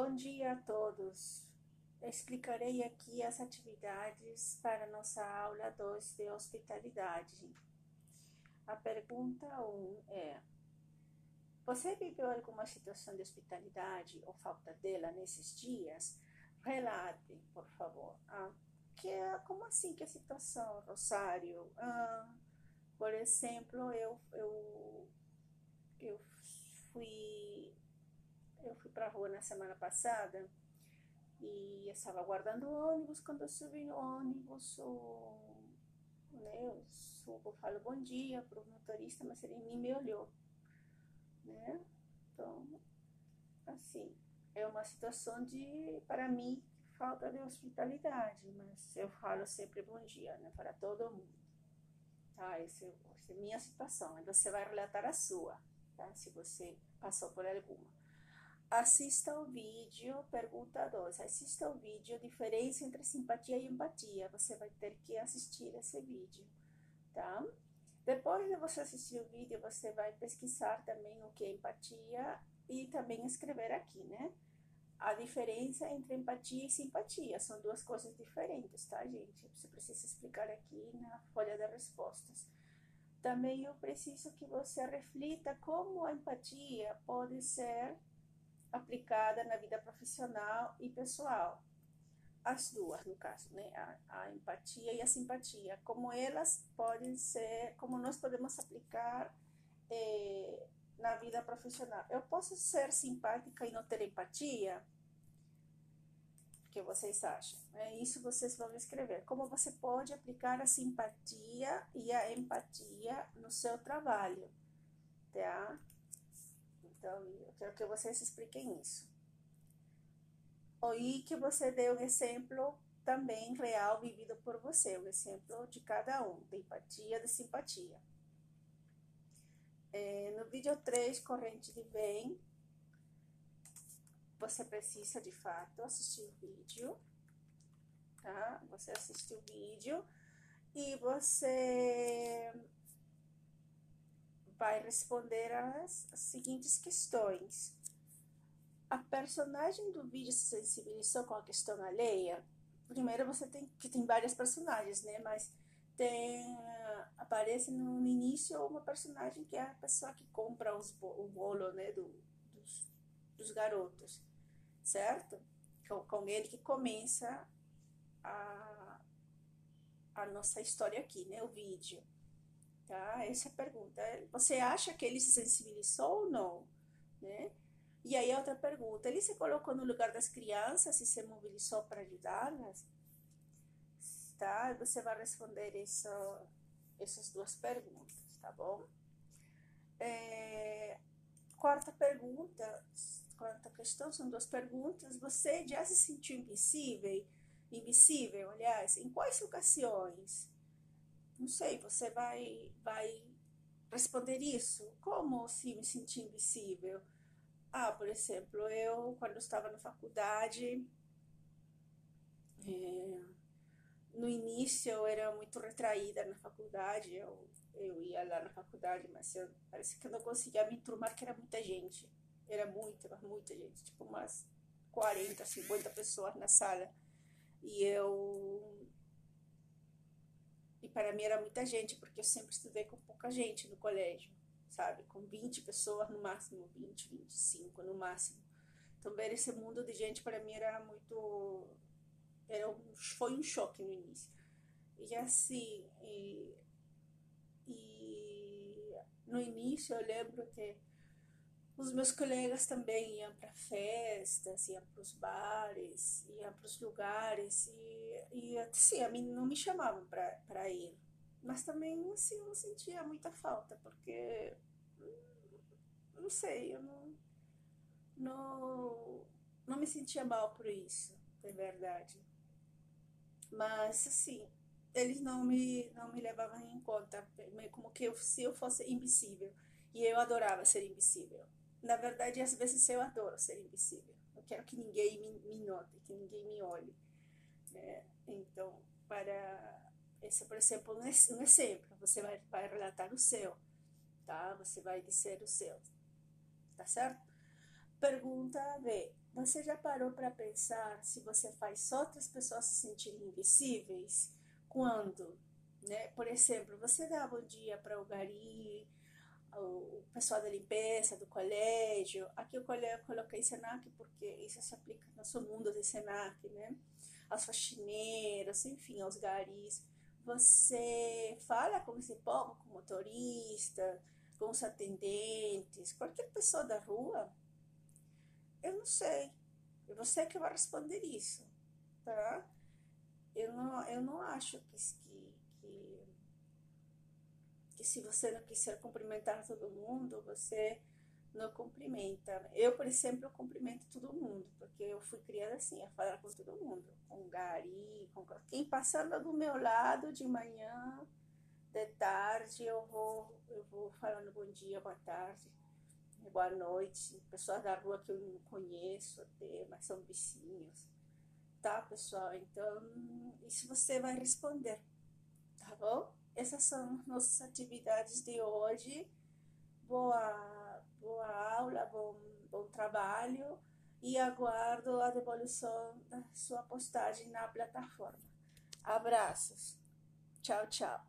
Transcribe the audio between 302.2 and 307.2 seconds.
pessoas se sentirem invisíveis? Quando, né? Por exemplo, você